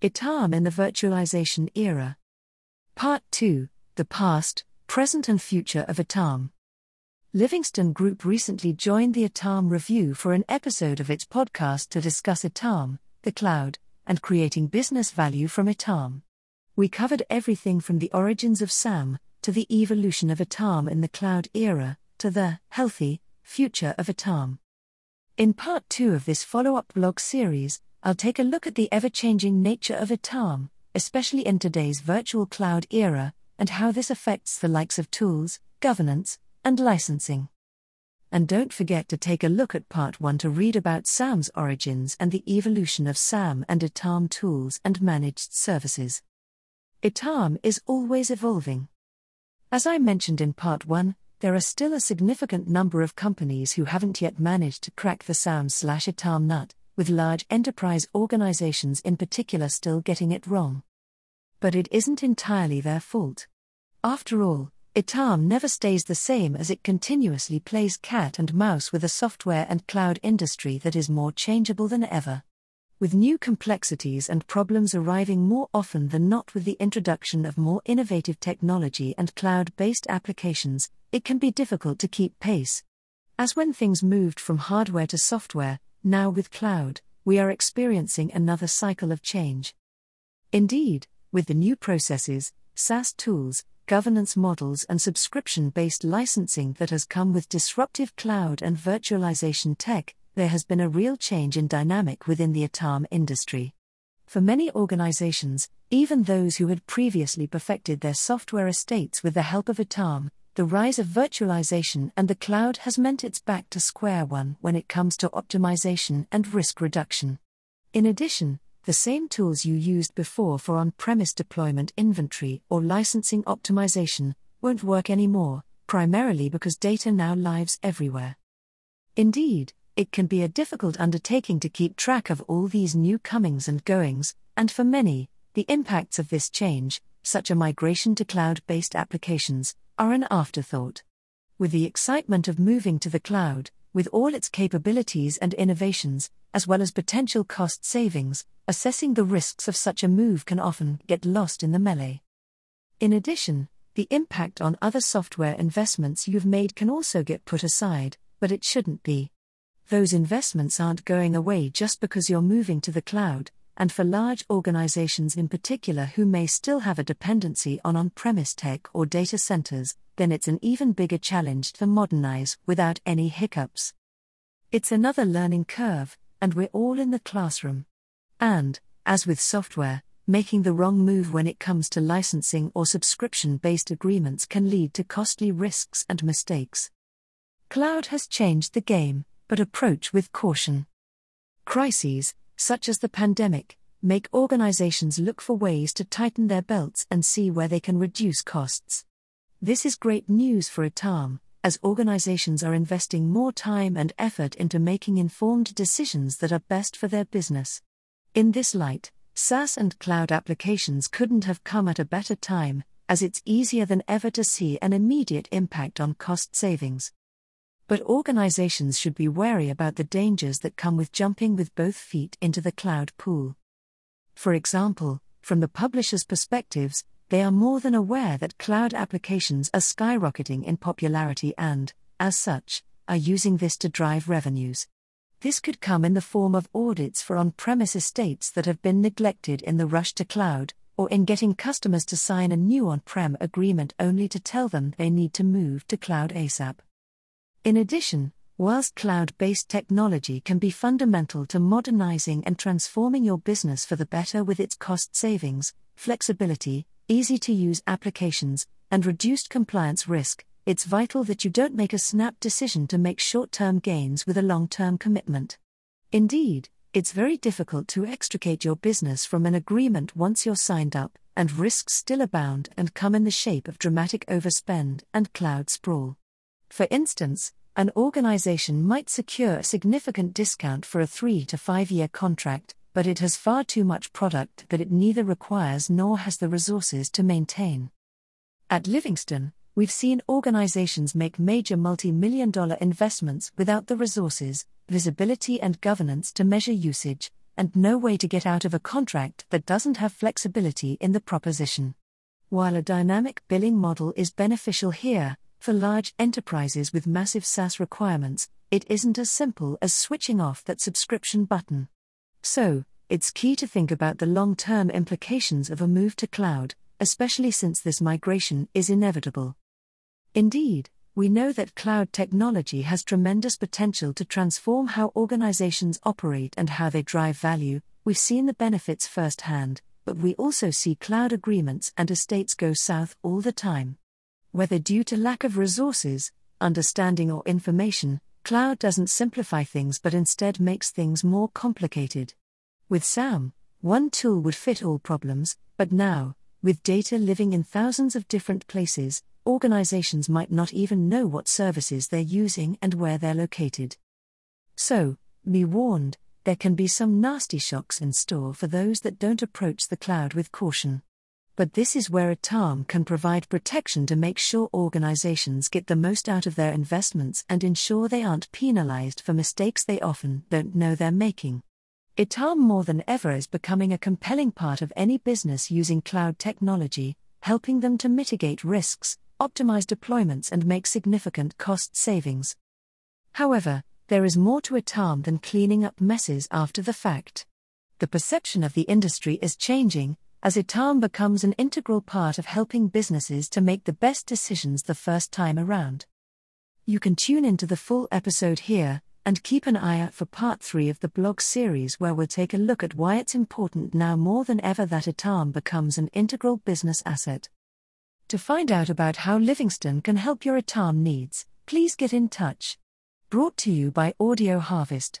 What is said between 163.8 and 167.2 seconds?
for large organizations in particular who may still have a